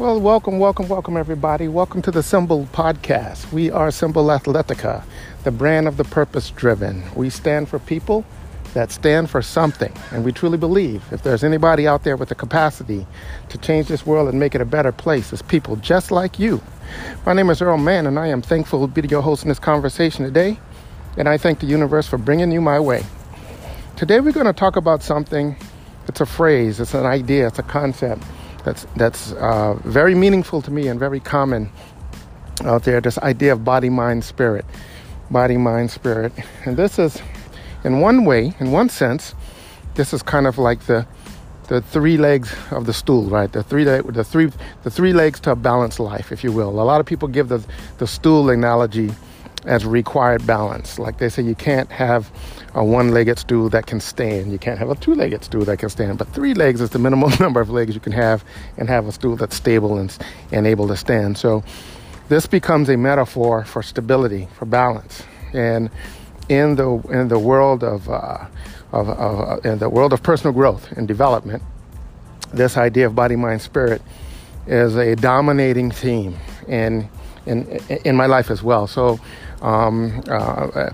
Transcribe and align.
Well, 0.00 0.18
welcome, 0.18 0.58
welcome, 0.58 0.88
welcome, 0.88 1.18
everybody. 1.18 1.68
Welcome 1.68 2.00
to 2.00 2.10
the 2.10 2.22
Symbol 2.22 2.66
Podcast. 2.72 3.52
We 3.52 3.70
are 3.70 3.90
Symbol 3.90 4.28
Athletica, 4.28 5.04
the 5.44 5.50
brand 5.50 5.86
of 5.86 5.98
the 5.98 6.04
purpose 6.04 6.48
driven. 6.48 7.04
We 7.14 7.28
stand 7.28 7.68
for 7.68 7.78
people 7.78 8.24
that 8.72 8.90
stand 8.90 9.28
for 9.28 9.42
something. 9.42 9.92
And 10.10 10.24
we 10.24 10.32
truly 10.32 10.56
believe 10.56 11.04
if 11.12 11.22
there's 11.22 11.44
anybody 11.44 11.86
out 11.86 12.02
there 12.02 12.16
with 12.16 12.30
the 12.30 12.34
capacity 12.34 13.06
to 13.50 13.58
change 13.58 13.88
this 13.88 14.06
world 14.06 14.30
and 14.30 14.40
make 14.40 14.54
it 14.54 14.62
a 14.62 14.64
better 14.64 14.90
place, 14.90 15.34
it's 15.34 15.42
people 15.42 15.76
just 15.76 16.10
like 16.10 16.38
you. 16.38 16.62
My 17.26 17.34
name 17.34 17.50
is 17.50 17.60
Earl 17.60 17.76
Mann, 17.76 18.06
and 18.06 18.18
I 18.18 18.28
am 18.28 18.40
thankful 18.40 18.88
to 18.88 19.02
be 19.02 19.06
your 19.06 19.20
host 19.20 19.42
in 19.42 19.50
this 19.50 19.58
conversation 19.58 20.24
today. 20.24 20.58
And 21.18 21.28
I 21.28 21.36
thank 21.36 21.60
the 21.60 21.66
universe 21.66 22.06
for 22.06 22.16
bringing 22.16 22.50
you 22.50 22.62
my 22.62 22.80
way. 22.80 23.04
Today, 23.96 24.20
we're 24.20 24.32
going 24.32 24.46
to 24.46 24.54
talk 24.54 24.76
about 24.76 25.02
something. 25.02 25.56
It's 26.08 26.22
a 26.22 26.26
phrase, 26.26 26.80
it's 26.80 26.94
an 26.94 27.04
idea, 27.04 27.48
it's 27.48 27.58
a 27.58 27.62
concept 27.62 28.22
that's 28.64 28.86
that's 28.96 29.32
uh, 29.32 29.74
very 29.84 30.14
meaningful 30.14 30.62
to 30.62 30.70
me 30.70 30.88
and 30.88 30.98
very 30.98 31.20
common 31.20 31.70
out 32.64 32.84
there. 32.84 33.00
This 33.00 33.18
idea 33.18 33.52
of 33.52 33.64
body, 33.64 33.88
mind, 33.90 34.24
spirit, 34.24 34.64
body, 35.30 35.56
mind, 35.56 35.90
spirit, 35.90 36.32
and 36.64 36.76
this 36.76 36.98
is, 36.98 37.20
in 37.84 38.00
one 38.00 38.24
way, 38.24 38.54
in 38.60 38.72
one 38.72 38.88
sense, 38.88 39.34
this 39.94 40.12
is 40.12 40.22
kind 40.22 40.46
of 40.46 40.58
like 40.58 40.80
the 40.86 41.06
the 41.68 41.80
three 41.80 42.16
legs 42.16 42.52
of 42.72 42.86
the 42.86 42.92
stool, 42.92 43.24
right? 43.26 43.50
The 43.52 43.62
three 43.62 43.84
the 43.84 44.24
three 44.24 44.50
the 44.82 44.90
three 44.90 45.12
legs 45.12 45.40
to 45.40 45.52
a 45.52 45.56
balanced 45.56 46.00
life, 46.00 46.32
if 46.32 46.42
you 46.44 46.52
will. 46.52 46.70
A 46.80 46.82
lot 46.82 47.00
of 47.00 47.06
people 47.06 47.28
give 47.28 47.48
the 47.48 47.64
the 47.98 48.06
stool 48.06 48.50
analogy 48.50 49.10
as 49.64 49.84
required 49.84 50.46
balance. 50.46 50.98
Like 50.98 51.18
they 51.18 51.28
say, 51.28 51.42
you 51.42 51.54
can't 51.54 51.90
have 51.90 52.30
a 52.74 52.84
one 52.84 53.12
legged 53.12 53.38
stool 53.38 53.68
that 53.70 53.86
can 53.86 54.00
stand. 54.00 54.52
You 54.52 54.58
can't 54.58 54.78
have 54.78 54.90
a 54.90 54.94
two 54.94 55.14
legged 55.14 55.44
stool 55.44 55.64
that 55.64 55.78
can 55.78 55.88
stand. 55.88 56.18
But 56.18 56.28
three 56.28 56.54
legs 56.54 56.80
is 56.80 56.90
the 56.90 56.98
minimum 56.98 57.32
number 57.40 57.60
of 57.60 57.70
legs 57.70 57.94
you 57.94 58.00
can 58.00 58.12
have 58.12 58.44
and 58.76 58.88
have 58.88 59.06
a 59.06 59.12
stool 59.12 59.36
that's 59.36 59.56
stable 59.56 59.98
and, 59.98 60.16
and 60.52 60.66
able 60.66 60.88
to 60.88 60.96
stand. 60.96 61.38
So 61.38 61.64
this 62.28 62.46
becomes 62.46 62.88
a 62.88 62.96
metaphor 62.96 63.64
for 63.64 63.82
stability, 63.82 64.48
for 64.56 64.66
balance. 64.66 65.22
And 65.52 65.90
in 66.48 66.76
the, 66.76 66.90
in 67.10 67.28
the 67.28 67.38
world 67.38 67.82
of, 67.82 68.08
uh, 68.08 68.46
of, 68.92 69.08
uh, 69.08 69.68
in 69.68 69.78
the 69.78 69.88
world 69.88 70.12
of 70.12 70.22
personal 70.22 70.52
growth 70.52 70.92
and 70.92 71.08
development, 71.08 71.62
this 72.52 72.76
idea 72.76 73.06
of 73.06 73.14
body, 73.14 73.36
mind, 73.36 73.62
spirit 73.62 74.02
is 74.66 74.96
a 74.96 75.16
dominating 75.16 75.90
theme 75.90 76.36
in, 76.68 77.08
in, 77.46 77.66
in 78.04 78.16
my 78.16 78.26
life 78.26 78.50
as 78.50 78.62
well. 78.62 78.86
So 78.86 79.18
um, 79.62 80.22
uh, 80.28 80.90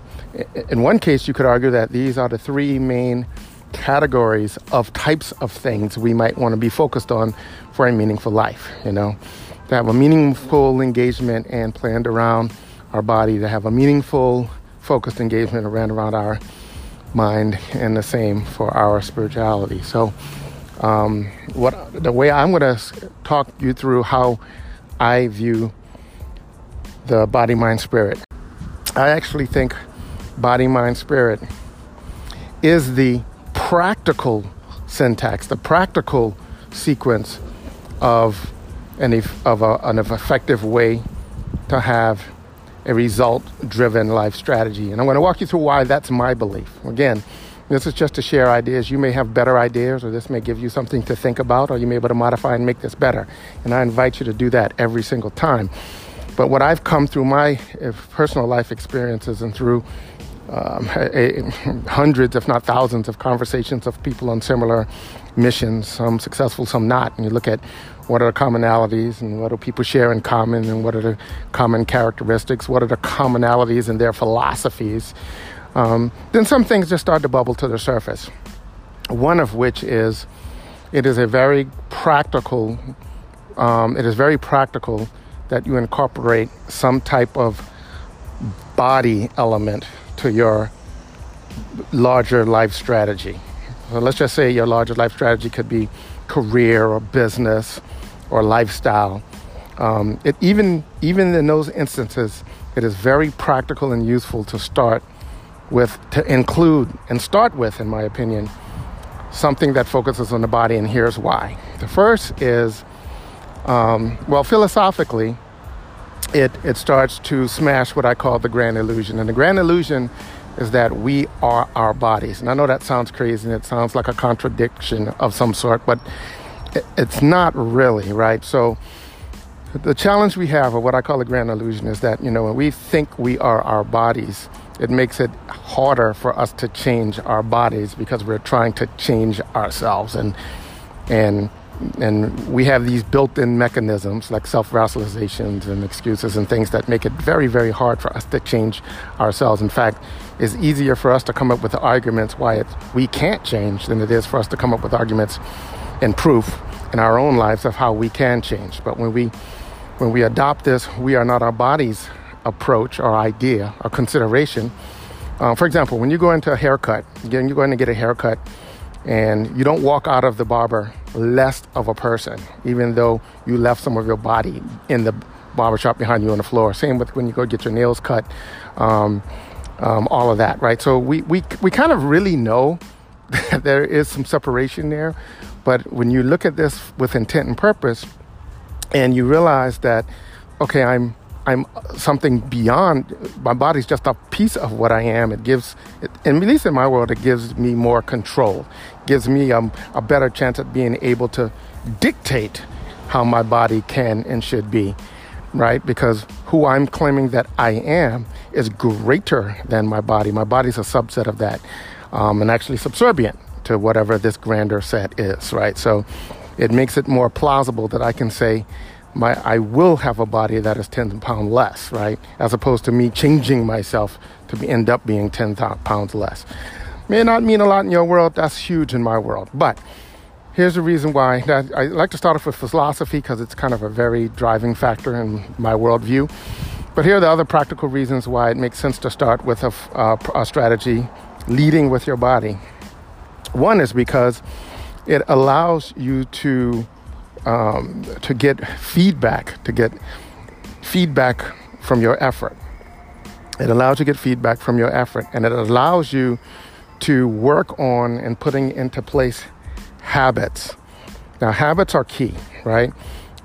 in 0.69 0.83
one 0.83 0.99
case, 0.99 1.27
you 1.29 1.35
could 1.35 1.47
argue 1.47 1.71
that 1.71 1.91
these 1.91 2.19
are 2.19 2.29
the 2.29 2.39
three 2.39 2.79
main 2.79 3.27
categories 3.73 4.57
of 4.73 4.93
types 4.93 5.33
of 5.41 5.53
things 5.53 5.99
we 5.99 6.15
might 6.15 6.39
want 6.39 6.53
to 6.53 6.57
be 6.57 6.69
focused 6.69 7.11
on 7.11 7.35
for 7.73 7.87
a 7.87 7.93
meaningful 7.93 8.33
life. 8.33 8.69
You 8.85 8.93
know, 8.93 9.17
to 9.69 9.75
have 9.75 9.89
a 9.89 9.95
meaningful 9.95 10.81
engagement 10.81 11.47
and 11.51 11.75
planned 11.75 12.07
around 12.07 12.53
our 12.93 13.03
body, 13.03 13.39
to 13.39 13.49
have 13.49 13.67
a 13.67 13.71
meaningful, 13.71 14.49
focused 14.81 15.21
engagement 15.21 15.67
around 15.67 15.91
around 15.91 16.15
our 16.15 16.39
mind, 17.15 17.59
and 17.73 17.97
the 17.97 18.03
same 18.03 18.45
for 18.45 18.71
our 18.77 19.01
spirituality. 19.03 19.83
So, 19.83 20.13
um, 20.81 21.31
what 21.55 21.93
the 21.93 22.13
way 22.13 22.31
I'm 22.31 22.51
going 22.51 22.77
to 22.77 23.11
talk 23.25 23.49
you 23.61 23.73
through 23.73 24.03
how 24.03 24.39
I 25.01 25.29
view 25.29 25.73
the 27.07 27.27
body, 27.27 27.55
mind, 27.55 27.81
spirit. 27.81 28.19
I 28.95 29.11
actually 29.11 29.47
think 29.47 29.75
body, 30.39 30.67
mind, 30.67 30.97
spirit 30.97 31.41
is 32.63 32.95
the 32.95 33.23
practical 33.55 34.45
syntax, 34.87 35.47
the 35.47 35.57
practical 35.57 36.37
sequence 36.71 37.39
of 38.01 38.53
an, 38.99 39.23
of 39.45 39.63
a, 39.63 39.77
an 39.83 39.99
effective 39.99 40.65
way 40.65 41.03
to 41.69 41.81
have 41.81 42.23
a 42.85 42.95
result 42.95 43.43
driven 43.69 44.09
life 44.09 44.35
strategy. 44.35 44.93
And 44.93 45.01
I'm 45.01 45.07
going 45.07 45.17
to 45.17 45.21
walk 45.21 45.41
you 45.41 45.47
through 45.47 45.61
why 45.61 45.85
that's 45.85 46.11
my 46.11 46.35
belief. 46.35 46.85
Again, 46.85 47.23
this 47.69 47.85
is 47.87 47.95
just 47.95 48.15
to 48.15 48.23
share 48.23 48.49
ideas. 48.49 48.91
You 48.93 48.99
may 48.99 49.11
have 49.11 49.35
better 49.35 49.59
ideas, 49.59 50.05
or 50.05 50.13
this 50.13 50.31
may 50.31 50.41
give 50.41 50.61
you 50.61 50.69
something 50.69 51.03
to 51.05 51.17
think 51.17 51.41
about, 51.41 51.71
or 51.71 51.79
you 51.79 51.87
may 51.87 51.95
be 51.95 51.97
able 51.97 52.09
to 52.09 52.15
modify 52.15 52.55
and 52.55 52.65
make 52.65 52.81
this 52.81 52.95
better. 52.95 53.27
And 53.65 53.75
I 53.75 53.83
invite 53.83 54.21
you 54.21 54.27
to 54.27 54.33
do 54.33 54.51
that 54.51 54.73
every 54.79 55.03
single 55.03 55.31
time. 55.31 55.69
But 56.37 56.49
what 56.49 56.63
I've 56.63 56.85
come 56.85 57.09
through 57.09 57.25
my 57.25 57.59
uh, 57.83 57.93
personal 58.11 58.47
life 58.47 58.71
experiences 58.71 59.43
and 59.43 59.53
through 59.53 59.83
um, 60.49 60.89
a, 60.97 61.43
hundreds, 61.89 62.37
if 62.37 62.49
not 62.49 62.65
thousands, 62.65 63.09
of 63.09 63.19
conversations 63.19 63.87
of 63.87 64.03
people 64.03 64.31
on 64.31 64.41
similar 64.41 64.87
missions, 65.37 65.89
some 65.89 66.19
successful, 66.19 66.67
some 66.67 66.89
not. 66.89 67.17
And 67.17 67.25
you 67.25 67.31
look 67.31 67.49
at 67.49 67.61
what 68.09 68.23
are 68.23 68.31
the 68.31 68.39
commonalities 68.39 69.21
and 69.21 69.41
what 69.41 69.49
do 69.49 69.57
people 69.57 69.85
share 69.85 70.13
in 70.13 70.21
common 70.21 70.65
and 70.65 70.85
what 70.85 70.95
are 70.95 71.03
the 71.03 71.19
common 71.53 71.85
characteristics, 71.85 72.69
what 72.69 72.83
are 72.83 72.87
the 72.87 72.97
commonalities 72.99 73.89
in 73.89 73.99
their 73.99 74.13
philosophies. 74.13 75.15
Um, 75.75 76.13
then 76.33 76.45
some 76.45 76.65
things 76.65 76.89
just 76.89 77.03
start 77.03 77.23
to 77.23 77.29
bubble 77.29 77.55
to 77.57 77.69
the 77.69 77.79
surface. 77.79 78.31
One 79.09 79.41
of 79.41 79.55
which 79.55 79.83
is 79.83 80.27
it 80.93 81.05
is 81.05 81.19
a 81.19 81.27
very 81.27 81.67
practical, 81.91 82.79
um, 83.57 83.97
it 83.97 84.07
is 84.07 84.15
very 84.15 84.39
practical 84.39 85.09
that 85.49 85.67
you 85.67 85.77
incorporate 85.77 86.49
some 86.69 87.01
type 87.01 87.37
of 87.37 87.71
body 88.77 89.29
element 89.37 89.87
to 90.19 90.31
your 90.31 90.71
larger 91.93 92.45
life 92.45 92.73
strategy. 92.73 93.39
So 93.91 93.99
let's 93.99 94.19
just 94.19 94.35
say 94.35 94.51
your 94.51 94.67
larger 94.67 94.95
life 94.95 95.13
strategy 95.13 95.51
could 95.51 95.69
be 95.69 95.89
career 96.29 96.87
or 96.87 97.01
business 97.01 97.81
or 98.31 98.43
lifestyle. 98.43 99.23
Um, 99.79 100.19
it 100.25 100.37
even 100.41 100.85
even 101.03 101.35
in 101.35 101.47
those 101.47 101.69
instances, 101.71 102.45
it 102.77 102.85
is 102.85 102.95
very 102.95 103.31
practical 103.33 103.93
and 103.93 104.07
useful 104.07 104.45
to 104.45 104.59
start 104.59 105.03
with 105.71 105.99
to 106.11 106.25
include 106.33 106.89
and 107.09 107.21
start 107.21 107.57
with, 107.57 107.81
in 107.81 107.89
my 107.89 108.03
opinion, 108.03 108.49
something 109.31 109.75
that 109.75 109.87
focuses 109.87 110.33
on 110.33 110.41
the 110.41 110.49
body. 110.49 110.77
And 110.77 110.89
here's 110.89 111.19
why. 111.19 111.57
The 111.81 111.89
first 111.89 112.41
is 112.41 112.85
um, 113.67 114.17
well, 114.29 114.45
philosophically, 114.45 115.37
it, 116.35 116.53
it 116.65 116.77
starts 116.77 117.19
to 117.21 117.49
smash 117.49 117.95
what 117.95 118.05
I 118.05 118.15
call 118.15 118.39
the 118.39 118.49
grand 118.49 118.77
illusion. 118.77 119.19
And 119.19 119.29
the 119.29 119.33
grand 119.33 119.59
illusion 119.59 120.11
is 120.59 120.71
that 120.71 120.97
we 120.97 121.27
are 121.43 121.69
our 121.75 121.93
bodies. 121.93 122.41
And 122.41 122.49
I 122.49 122.55
know 122.55 122.67
that 122.67 122.83
sounds 122.83 123.11
crazy 123.11 123.49
and 123.49 123.55
it 123.55 123.65
sounds 123.65 123.95
like 123.95 124.09
a 124.09 124.13
contradiction 124.13 125.09
of 125.21 125.35
some 125.35 125.55
sort, 125.55 125.85
but 125.85 125.99
it, 126.75 126.85
it's 126.97 127.23
not 127.23 127.55
really, 127.55 128.13
right? 128.13 128.45
So, 128.45 128.77
the 129.83 129.95
challenge 129.95 130.37
we 130.37 130.47
have, 130.47 130.75
or 130.75 130.81
what 130.81 130.95
I 130.95 131.03
call 131.03 131.19
the 131.19 131.25
grand 131.25 131.51
illusion, 131.51 131.87
is 131.87 132.01
that, 132.01 132.23
you 132.23 132.31
know, 132.31 132.45
when 132.45 132.55
we 132.55 132.71
think 132.71 133.19
we 133.19 133.39
are 133.39 133.61
our 133.63 133.85
bodies, 133.85 134.49
it 134.81 134.89
makes 134.89 135.21
it 135.21 135.31
harder 135.49 136.15
for 136.15 136.39
us 136.39 136.53
to 136.55 136.69
change 136.69 137.19
our 137.21 137.43
bodies 137.43 137.95
because 137.95 138.25
we're 138.25 138.39
trying 138.39 138.73
to 138.75 138.87
change 138.97 139.41
ourselves. 139.55 140.15
And, 140.15 140.35
and 141.09 141.51
and 142.01 142.53
we 142.53 142.65
have 142.65 142.87
these 142.87 143.03
built-in 143.03 143.59
mechanisms 143.59 144.31
like 144.31 144.47
self-rationalizations 144.47 145.67
and 145.67 145.85
excuses 145.85 146.37
and 146.37 146.49
things 146.49 146.71
that 146.71 146.89
make 146.89 147.05
it 147.05 147.13
very 147.13 147.47
very 147.47 147.71
hard 147.71 148.01
for 148.01 148.15
us 148.17 148.25
to 148.25 148.41
change 148.41 148.83
ourselves. 149.21 149.61
In 149.61 149.69
fact 149.69 150.03
it's 150.39 150.55
easier 150.57 150.97
for 150.97 151.13
us 151.13 151.23
to 151.25 151.33
come 151.33 151.51
up 151.51 151.63
with 151.63 151.75
arguments 151.75 152.39
why 152.39 152.63
we 152.95 153.07
can't 153.07 153.43
change 153.45 153.87
than 153.87 154.01
it 154.01 154.11
is 154.11 154.27
for 154.27 154.39
us 154.39 154.49
to 154.49 154.57
come 154.57 154.73
up 154.75 154.83
with 154.83 154.93
arguments 154.93 155.39
and 156.03 156.17
proof 156.17 156.59
in 156.93 156.99
our 156.99 157.19
own 157.19 157.37
lives 157.37 157.65
of 157.65 157.75
how 157.75 157.93
we 157.93 158.09
can 158.09 158.43
change. 158.43 158.83
But 158.85 158.99
when 158.99 159.13
we 159.13 159.27
when 159.99 160.13
we 160.13 160.23
adopt 160.23 160.65
this 160.65 160.89
we 160.99 161.15
are 161.15 161.25
not 161.25 161.43
our 161.43 161.53
body's 161.53 162.09
approach 162.45 163.01
or 163.01 163.17
idea 163.17 163.75
or 163.83 163.91
consideration. 163.91 164.71
Uh, 165.41 165.55
for 165.55 165.67
example 165.67 165.99
when 165.99 166.11
you 166.11 166.19
go 166.19 166.33
into 166.33 166.51
a 166.53 166.57
haircut 166.57 167.05
again 167.25 167.49
you're 167.49 167.57
going 167.57 167.71
to 167.71 167.77
get 167.77 167.89
a 167.89 167.95
haircut 167.95 168.39
and 169.07 169.57
you 169.57 169.65
don't 169.65 169.83
walk 169.83 170.07
out 170.09 170.25
of 170.25 170.37
the 170.37 170.45
barber 170.45 170.93
less 171.15 171.63
of 171.75 171.89
a 171.89 171.95
person, 171.95 172.41
even 172.65 172.95
though 172.95 173.21
you 173.47 173.57
left 173.57 173.83
some 173.83 173.97
of 173.97 174.07
your 174.07 174.17
body 174.17 174.63
in 174.89 175.05
the 175.05 175.13
barbershop 175.55 175.97
behind 175.97 176.23
you 176.23 176.31
on 176.31 176.39
the 176.39 176.45
floor. 176.45 176.75
Same 176.75 176.99
with 176.99 177.15
when 177.15 177.27
you 177.27 177.33
go 177.33 177.47
get 177.47 177.65
your 177.65 177.73
nails 177.73 178.01
cut, 178.01 178.31
um, 178.77 179.23
um, 179.79 180.09
all 180.11 180.31
of 180.31 180.39
that, 180.39 180.61
right? 180.61 180.83
So 180.83 180.99
we, 180.99 181.23
we, 181.23 181.43
we 181.63 181.71
kind 181.71 181.93
of 181.93 182.05
really 182.05 182.37
know 182.37 182.79
that 183.51 183.63
there 183.63 183.85
is 183.85 184.09
some 184.09 184.25
separation 184.25 184.91
there. 184.91 185.15
But 185.65 185.93
when 185.93 186.11
you 186.11 186.23
look 186.23 186.45
at 186.45 186.57
this 186.57 186.93
with 186.99 187.15
intent 187.15 187.49
and 187.49 187.57
purpose, 187.57 188.05
and 188.93 189.15
you 189.15 189.25
realize 189.25 189.79
that, 189.79 190.05
okay, 190.61 190.83
I'm 190.83 191.17
I'm 191.47 191.65
something 191.97 192.41
beyond 192.41 193.15
my 193.43 193.55
body's 193.55 193.87
just 193.87 194.07
a 194.09 194.15
piece 194.15 194.57
of 194.57 194.73
what 194.73 194.91
I 194.91 195.03
am. 195.03 195.31
It 195.31 195.45
gives, 195.45 195.77
it, 196.03 196.11
at 196.25 196.35
least 196.35 196.67
in 196.67 196.75
my 196.75 196.89
world, 196.89 197.13
it 197.13 197.23
gives 197.23 197.57
me 197.57 197.75
more 197.75 198.03
control, 198.03 198.67
gives 199.07 199.29
me 199.29 199.53
um, 199.53 199.73
a 199.95 200.01
better 200.01 200.31
chance 200.31 200.59
at 200.59 200.73
being 200.73 200.99
able 201.03 201.29
to 201.29 201.53
dictate 202.01 202.63
how 203.09 203.25
my 203.25 203.43
body 203.43 203.83
can 203.83 204.25
and 204.25 204.43
should 204.43 204.71
be, 204.71 204.95
right? 205.55 205.85
Because 205.85 206.27
who 206.47 206.67
I'm 206.67 206.87
claiming 206.87 207.29
that 207.31 207.47
I 207.59 207.71
am 207.71 208.27
is 208.53 208.69
greater 208.69 209.57
than 209.69 209.87
my 209.87 210.01
body. 210.01 210.33
My 210.33 210.45
body's 210.45 210.79
a 210.79 210.83
subset 210.83 211.27
of 211.27 211.39
that, 211.39 211.61
um, 212.13 212.43
and 212.43 212.51
actually 212.51 212.79
subservient 212.79 213.39
to 213.65 213.79
whatever 213.79 214.19
this 214.19 214.37
grander 214.37 214.81
set 214.81 215.19
is, 215.19 215.53
right? 215.53 215.77
So 215.77 216.05
it 216.59 216.71
makes 216.71 216.97
it 216.97 217.07
more 217.07 217.29
plausible 217.29 217.89
that 217.89 218.03
I 218.03 218.13
can 218.13 218.31
say 218.31 218.65
my 219.15 219.35
I 219.45 219.59
will 219.59 219.97
have 219.97 220.19
a 220.19 220.27
body 220.27 220.59
that 220.61 220.77
is 220.77 220.89
10 220.89 221.21
pounds 221.21 221.51
less, 221.51 221.91
right? 221.91 222.19
As 222.39 222.53
opposed 222.53 222.85
to 222.85 222.93
me 222.93 223.11
changing 223.11 223.67
myself 223.67 224.19
to 224.49 224.57
be, 224.57 224.69
end 224.69 224.91
up 224.91 225.07
being 225.07 225.31
10 225.31 225.57
pounds 225.57 226.15
less. 226.15 226.45
May 227.09 227.23
not 227.23 227.43
mean 227.43 227.61
a 227.61 227.67
lot 227.67 227.85
in 227.85 227.91
your 227.91 228.05
world, 228.05 228.35
that's 228.35 228.59
huge 228.59 228.93
in 228.93 229.03
my 229.03 229.19
world. 229.19 229.49
But 229.55 229.79
here's 230.55 230.75
the 230.75 230.83
reason 230.83 231.13
why. 231.13 231.43
I 231.77 231.87
like 231.87 232.11
to 232.11 232.19
start 232.19 232.35
off 232.35 232.47
with 232.47 232.57
philosophy 232.57 233.19
because 233.19 233.41
it's 233.41 233.55
kind 233.55 233.73
of 233.73 233.83
a 233.83 233.89
very 233.89 234.29
driving 234.31 234.75
factor 234.75 235.15
in 235.21 235.55
my 235.59 235.73
worldview. 235.73 236.31
But 236.97 237.05
here 237.05 237.19
are 237.19 237.21
the 237.21 237.29
other 237.29 237.45
practical 237.45 237.89
reasons 237.89 238.27
why 238.27 238.51
it 238.51 238.57
makes 238.57 238.79
sense 238.79 238.99
to 238.99 239.11
start 239.11 239.45
with 239.45 239.63
a, 239.63 240.19
a 240.35 240.47
strategy 240.47 241.07
leading 241.47 241.91
with 241.91 242.07
your 242.07 242.17
body. 242.17 242.59
One 243.53 243.81
is 243.81 243.93
because 243.93 244.43
it 245.07 245.23
allows 245.29 245.93
you 245.97 246.25
to 246.25 246.87
um, 247.45 248.05
to 248.23 248.35
get 248.35 248.67
feedback, 248.79 249.63
to 249.63 249.71
get 249.71 249.93
feedback 250.83 251.45
from 251.81 252.01
your 252.01 252.23
effort. 252.23 252.57
It 253.61 253.71
allows 253.71 254.01
you 254.01 254.05
to 254.05 254.13
get 254.13 254.19
feedback 254.19 254.59
from 254.59 254.79
your 254.79 254.93
effort, 254.93 255.27
and 255.33 255.47
it 255.47 255.53
allows 255.53 256.13
you 256.13 256.39
to 257.01 257.29
work 257.29 257.79
on 257.79 258.19
and 258.19 258.39
putting 258.39 258.71
into 258.73 259.03
place 259.03 259.45
habits. 260.01 260.75
Now, 261.41 261.53
habits 261.53 261.95
are 261.95 262.05
key, 262.05 262.35
right? 262.65 262.93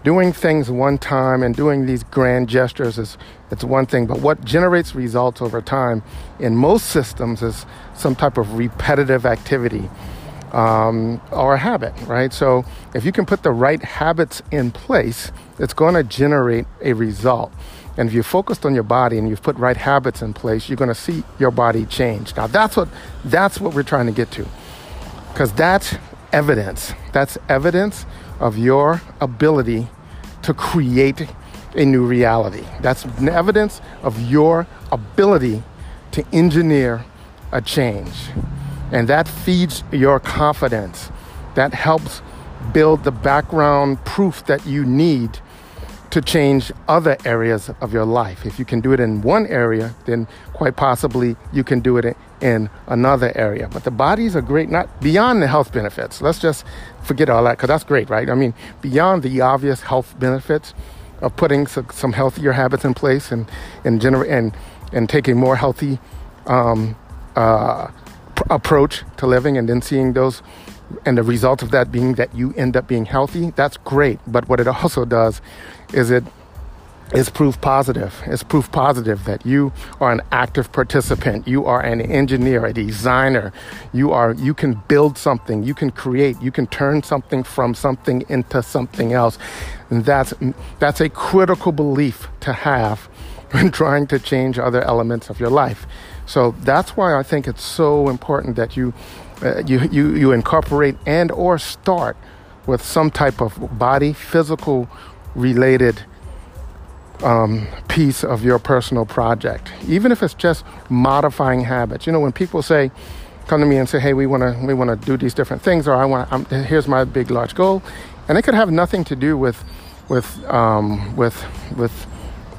Doing 0.03 0.33
things 0.33 0.69
one 0.71 0.97
time 0.97 1.43
and 1.43 1.55
doing 1.55 1.85
these 1.85 2.03
grand 2.03 2.49
gestures 2.49 2.97
is 2.97 3.17
it's 3.51 3.63
one 3.63 3.85
thing, 3.85 4.07
but 4.07 4.19
what 4.19 4.43
generates 4.43 4.95
results 4.95 5.41
over 5.41 5.61
time 5.61 6.01
in 6.39 6.55
most 6.55 6.87
systems 6.87 7.43
is 7.43 7.65
some 7.93 8.15
type 8.15 8.37
of 8.37 8.57
repetitive 8.57 9.25
activity 9.25 9.89
um, 10.53 11.21
or 11.31 11.55
a 11.55 11.57
habit, 11.57 11.93
right? 12.07 12.33
So 12.33 12.65
if 12.93 13.05
you 13.05 13.11
can 13.11 13.25
put 13.25 13.43
the 13.43 13.51
right 13.51 13.81
habits 13.83 14.41
in 14.51 14.71
place, 14.71 15.31
it's 15.59 15.73
going 15.73 15.93
to 15.95 16.03
generate 16.03 16.65
a 16.81 16.93
result. 16.93 17.51
And 18.01 18.09
if 18.09 18.15
you're 18.15 18.23
focused 18.23 18.65
on 18.65 18.73
your 18.73 18.81
body 18.81 19.19
and 19.19 19.29
you've 19.29 19.43
put 19.43 19.55
right 19.57 19.77
habits 19.77 20.23
in 20.23 20.33
place, 20.33 20.67
you're 20.67 20.75
going 20.75 20.87
to 20.87 20.95
see 20.95 21.23
your 21.37 21.51
body 21.51 21.85
change. 21.85 22.35
Now 22.35 22.47
that's 22.47 22.75
what 22.75 22.89
that's 23.23 23.61
what 23.61 23.75
we're 23.75 23.83
trying 23.83 24.07
to 24.07 24.11
get 24.11 24.31
to, 24.31 24.47
because 25.31 25.53
that's 25.53 25.97
evidence. 26.33 26.93
That's 27.13 27.37
evidence 27.47 28.07
of 28.39 28.57
your 28.57 29.03
ability 29.19 29.87
to 30.41 30.51
create 30.51 31.27
a 31.75 31.85
new 31.85 32.03
reality. 32.03 32.63
That's 32.81 33.05
evidence 33.19 33.81
of 34.01 34.19
your 34.19 34.65
ability 34.91 35.61
to 36.13 36.25
engineer 36.33 37.05
a 37.51 37.61
change. 37.61 38.15
And 38.91 39.07
that 39.09 39.27
feeds 39.27 39.83
your 39.91 40.19
confidence. 40.19 41.11
That 41.53 41.75
helps 41.75 42.23
build 42.73 43.03
the 43.03 43.11
background 43.11 44.03
proof 44.05 44.43
that 44.47 44.65
you 44.65 44.85
need 44.85 45.37
to 46.11 46.21
change 46.21 46.71
other 46.87 47.17
areas 47.25 47.69
of 47.79 47.93
your 47.93 48.05
life. 48.05 48.45
If 48.45 48.59
you 48.59 48.65
can 48.65 48.81
do 48.81 48.91
it 48.91 48.99
in 48.99 49.21
one 49.21 49.47
area, 49.47 49.95
then 50.05 50.27
quite 50.53 50.75
possibly 50.75 51.37
you 51.53 51.63
can 51.63 51.79
do 51.79 51.97
it 51.97 52.17
in 52.41 52.69
another 52.87 53.31
area. 53.35 53.69
But 53.71 53.85
the 53.85 53.91
bodies 53.91 54.35
are 54.35 54.41
great, 54.41 54.69
not 54.69 55.01
beyond 55.01 55.41
the 55.41 55.47
health 55.47 55.71
benefits. 55.71 56.21
Let's 56.21 56.39
just 56.39 56.65
forget 57.03 57.29
all 57.29 57.43
that 57.45 57.57
because 57.57 57.69
that's 57.69 57.85
great, 57.85 58.09
right? 58.09 58.29
I 58.29 58.35
mean, 58.35 58.53
beyond 58.81 59.23
the 59.23 59.41
obvious 59.41 59.81
health 59.81 60.13
benefits 60.19 60.73
of 61.21 61.35
putting 61.35 61.67
some 61.67 62.13
healthier 62.13 62.51
habits 62.51 62.83
in 62.83 62.93
place 62.93 63.31
and 63.31 63.49
and 63.85 64.01
gener- 64.01 64.29
and 64.29 64.53
and 64.91 65.07
taking 65.07 65.37
more 65.37 65.55
healthy 65.55 65.99
um, 66.47 66.95
uh, 67.35 67.87
approach 68.49 69.03
to 69.17 69.27
living 69.27 69.57
and 69.57 69.69
then 69.69 69.81
seeing 69.81 70.13
those 70.13 70.41
and 71.05 71.17
the 71.17 71.23
result 71.23 71.61
of 71.61 71.71
that 71.71 71.91
being 71.91 72.13
that 72.15 72.33
you 72.35 72.53
end 72.55 72.75
up 72.77 72.87
being 72.87 73.05
healthy 73.05 73.51
that's 73.51 73.77
great. 73.77 74.19
But 74.27 74.47
what 74.49 74.59
it 74.59 74.67
also 74.67 75.05
does 75.05 75.41
is 75.93 76.11
it 76.11 76.23
is 77.13 77.29
proof 77.29 77.59
positive. 77.59 78.21
It's 78.25 78.43
proof 78.43 78.71
positive 78.71 79.25
that 79.25 79.45
you 79.45 79.73
are 79.99 80.11
an 80.11 80.21
active 80.31 80.71
participant. 80.71 81.47
You 81.47 81.65
are 81.65 81.81
an 81.81 81.99
engineer 81.99 82.65
a 82.65 82.73
designer. 82.73 83.51
You 83.93 84.11
are 84.11 84.33
you 84.33 84.53
can 84.53 84.81
build 84.87 85.17
something. 85.17 85.63
You 85.63 85.73
can 85.73 85.91
create. 85.91 86.41
You 86.41 86.51
can 86.51 86.67
turn 86.67 87.03
something 87.03 87.43
from 87.43 87.73
something 87.73 88.23
into 88.29 88.63
something 88.63 89.13
else. 89.13 89.37
And 89.89 90.05
that's 90.05 90.33
that's 90.79 91.01
a 91.01 91.09
critical 91.09 91.71
belief 91.71 92.29
to 92.41 92.53
have 92.53 92.99
when 93.51 93.71
trying 93.71 94.07
to 94.07 94.19
change 94.19 94.57
other 94.57 94.81
elements 94.81 95.29
of 95.29 95.39
your 95.39 95.49
life. 95.49 95.85
So 96.25 96.55
that's 96.61 96.95
why 96.95 97.17
I 97.19 97.23
think 97.23 97.47
it's 97.47 97.63
so 97.63 98.07
important 98.07 98.55
that 98.55 98.77
you, 98.77 98.93
uh, 99.43 99.63
you, 99.65 99.79
you, 99.91 100.15
you 100.15 100.31
incorporate 100.31 100.95
and 101.05 101.31
or 101.31 101.57
start 101.57 102.17
with 102.67 102.83
some 102.83 103.09
type 103.09 103.41
of 103.41 103.77
body, 103.77 104.13
physical 104.13 104.87
related 105.35 106.03
um, 107.23 107.67
piece 107.87 108.23
of 108.23 108.43
your 108.43 108.59
personal 108.59 109.05
project, 109.05 109.71
even 109.87 110.11
if 110.11 110.23
it's 110.23 110.33
just 110.33 110.65
modifying 110.89 111.61
habits. 111.61 112.05
You 112.05 112.13
know, 112.13 112.19
when 112.19 112.31
people 112.31 112.61
say, 112.61 112.91
come 113.47 113.59
to 113.61 113.65
me 113.65 113.77
and 113.77 113.87
say, 113.87 113.99
"Hey, 113.99 114.13
we 114.13 114.25
want 114.27 114.41
to 114.41 114.65
we 114.65 114.73
want 114.73 114.89
to 114.89 115.05
do 115.05 115.17
these 115.17 115.33
different 115.33 115.61
things," 115.61 115.87
or 115.87 115.93
"I 115.93 116.05
want 116.05 116.47
here's 116.47 116.87
my 116.87 117.03
big 117.03 117.31
large 117.31 117.55
goal," 117.55 117.83
and 118.27 118.37
it 118.37 118.43
could 118.43 118.53
have 118.53 118.71
nothing 118.71 119.03
to 119.05 119.15
do 119.15 119.37
with 119.37 119.63
with 120.09 120.43
um, 120.45 121.15
with 121.15 121.45
with 121.75 122.07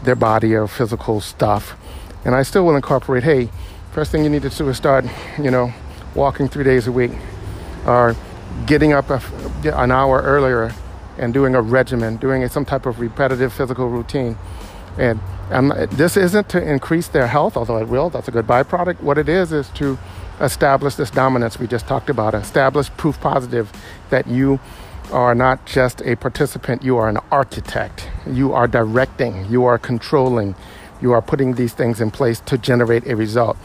their 0.04 0.16
body 0.16 0.54
or 0.54 0.66
physical 0.66 1.20
stuff. 1.20 1.76
And 2.24 2.34
I 2.34 2.42
still 2.42 2.64
will 2.64 2.76
incorporate, 2.76 3.24
hey, 3.24 3.50
first 3.92 4.10
thing 4.12 4.24
you 4.24 4.30
need 4.30 4.42
to 4.42 4.50
do 4.50 4.68
is 4.68 4.76
start, 4.76 5.04
you 5.38 5.50
know, 5.50 5.72
walking 6.14 6.48
three 6.48 6.64
days 6.64 6.86
a 6.86 6.92
week 6.92 7.12
or 7.86 8.14
getting 8.66 8.92
up 8.92 9.10
a, 9.10 9.20
an 9.64 9.90
hour 9.90 10.22
earlier 10.22 10.72
and 11.18 11.32
doing 11.34 11.54
a 11.54 11.60
regimen, 11.60 12.16
doing 12.16 12.42
a, 12.42 12.48
some 12.48 12.64
type 12.64 12.86
of 12.86 13.00
repetitive 13.00 13.52
physical 13.52 13.88
routine. 13.88 14.36
And 14.98 15.20
this 15.90 16.16
isn't 16.16 16.48
to 16.50 16.62
increase 16.62 17.08
their 17.08 17.26
health, 17.26 17.56
although 17.56 17.78
it 17.78 17.88
will, 17.88 18.10
that's 18.10 18.28
a 18.28 18.30
good 18.30 18.46
byproduct. 18.46 19.00
What 19.00 19.18
it 19.18 19.28
is 19.28 19.52
is 19.52 19.68
to 19.70 19.98
establish 20.40 20.94
this 20.94 21.10
dominance 21.10 21.58
we 21.58 21.66
just 21.66 21.86
talked 21.86 22.08
about, 22.08 22.34
establish 22.34 22.90
proof 22.96 23.20
positive 23.20 23.70
that 24.10 24.26
you 24.26 24.60
are 25.10 25.34
not 25.34 25.66
just 25.66 26.00
a 26.02 26.16
participant, 26.16 26.82
you 26.82 26.96
are 26.96 27.08
an 27.08 27.18
architect. 27.30 28.08
You 28.26 28.52
are 28.54 28.66
directing, 28.66 29.46
you 29.50 29.64
are 29.64 29.78
controlling, 29.78 30.54
you 31.02 31.12
are 31.12 31.20
putting 31.20 31.54
these 31.54 31.74
things 31.74 32.00
in 32.00 32.10
place 32.10 32.40
to 32.40 32.56
generate 32.56 33.06
a 33.06 33.14
result. 33.14 33.58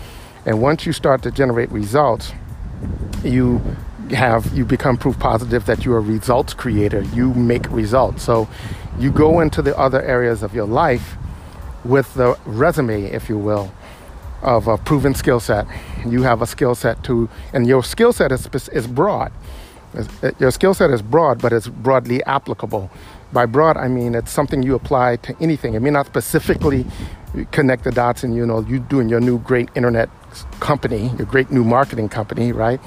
And 0.48 0.62
once 0.62 0.86
you 0.86 0.94
start 0.94 1.24
to 1.24 1.32
generate 1.32 1.70
results, 1.74 2.32
you 3.22 3.62
have 4.12 4.54
you 4.54 4.64
become 4.64 4.96
proof 4.96 5.20
positive 5.20 5.66
that 5.66 5.84
you're 5.84 5.98
a 5.98 6.02
results 6.02 6.54
creator. 6.54 7.02
You 7.02 7.34
make 7.34 7.70
results. 7.70 8.24
So 8.24 8.48
you 8.98 9.12
go 9.12 9.42
into 9.42 9.62
the 9.62 9.78
other 9.78 10.02
areas 10.02 10.44
of 10.44 10.56
your 10.56 10.66
life 10.66 11.18
with 11.84 12.14
the 12.14 12.40
resume, 12.46 13.04
if 13.12 13.28
you 13.28 13.38
will, 13.38 13.74
of 14.42 14.70
a 14.70 14.78
proven 14.78 15.14
skill 15.14 15.42
set. 15.42 15.68
You 16.06 16.24
have 16.24 16.42
a 16.42 16.48
skill 16.48 16.76
set 16.76 17.04
to, 17.04 17.30
and 17.52 17.68
your 17.68 17.84
skill 17.84 18.14
set 18.14 18.32
is, 18.32 18.48
is 18.70 18.88
broad. 18.88 19.34
Uh, 20.24 20.32
your 20.40 20.52
skill 20.52 20.74
set 20.74 20.92
is 20.92 21.02
broad, 21.02 21.42
but 21.42 21.52
it's 21.52 21.68
broadly 21.68 22.24
applicable. 22.24 22.90
By 23.34 23.46
broad, 23.46 23.76
I 23.76 23.90
mean 23.90 24.16
it's 24.16 24.32
something 24.32 24.64
you 24.64 24.76
apply 24.76 25.18
to 25.18 25.36
anything. 25.42 25.74
It 25.74 25.82
may 25.82 25.90
not 25.90 26.06
specifically 26.06 26.86
connect 27.52 27.84
the 27.84 27.92
dots 27.92 28.24
and 28.24 28.34
you 28.34 28.46
know 28.46 28.62
you 28.62 28.80
doing 28.80 29.10
your 29.10 29.20
new 29.20 29.40
great 29.40 29.70
internet 29.76 30.10
company, 30.60 31.12
your 31.18 31.26
great 31.26 31.52
new 31.52 31.64
marketing 31.64 32.10
company, 32.10 32.52
right? 32.52 32.80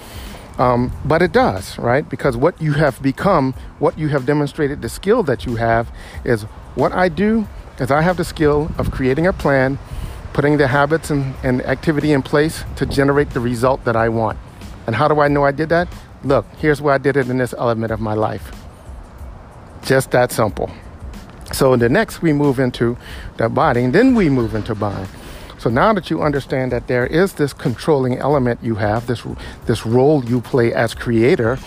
Um, 0.58 0.92
but 1.04 1.22
it 1.22 1.32
does, 1.32 1.78
right? 1.78 2.06
Because 2.08 2.36
what 2.36 2.60
you 2.60 2.74
have 2.74 3.00
become, 3.02 3.54
what 3.78 3.98
you 3.98 4.08
have 4.08 4.26
demonstrated, 4.26 4.82
the 4.82 4.88
skill 4.88 5.22
that 5.22 5.46
you 5.46 5.56
have 5.56 5.90
is 6.24 6.42
what 6.74 6.92
I 6.92 7.08
do 7.08 7.46
is 7.78 7.90
I 7.90 8.02
have 8.02 8.16
the 8.18 8.24
skill 8.24 8.70
of 8.76 8.90
creating 8.90 9.26
a 9.26 9.32
plan, 9.32 9.78
putting 10.32 10.58
the 10.58 10.68
habits 10.68 11.10
and, 11.10 11.34
and 11.42 11.62
activity 11.62 12.12
in 12.12 12.22
place 12.22 12.64
to 12.76 12.84
generate 12.84 13.30
the 13.30 13.40
result 13.40 13.84
that 13.84 13.96
I 13.96 14.10
want. 14.10 14.38
And 14.86 14.94
how 14.96 15.08
do 15.08 15.20
I 15.20 15.28
know 15.28 15.44
I 15.44 15.52
did 15.52 15.70
that? 15.70 15.88
Look, 16.22 16.44
here's 16.58 16.82
where 16.82 16.94
I 16.94 16.98
did 16.98 17.16
it 17.16 17.30
in 17.30 17.38
this 17.38 17.54
element 17.54 17.90
of 17.90 18.00
my 18.00 18.14
life. 18.14 18.52
Just 19.82 20.10
that 20.10 20.30
simple. 20.30 20.70
So 21.52 21.74
the 21.76 21.88
next 21.88 22.22
we 22.22 22.32
move 22.32 22.60
into 22.60 22.96
the 23.38 23.48
body, 23.48 23.82
and 23.82 23.94
then 23.94 24.14
we 24.14 24.28
move 24.28 24.54
into 24.54 24.74
mind. 24.74 25.08
So 25.60 25.68
now 25.68 25.92
that 25.92 26.08
you 26.08 26.22
understand 26.22 26.72
that 26.72 26.86
there 26.86 27.06
is 27.06 27.34
this 27.34 27.52
controlling 27.52 28.16
element 28.16 28.60
you 28.62 28.76
have, 28.76 29.06
this 29.06 29.22
this 29.66 29.84
role 29.84 30.24
you 30.24 30.40
play 30.40 30.72
as 30.72 30.94
creator, 30.94 31.58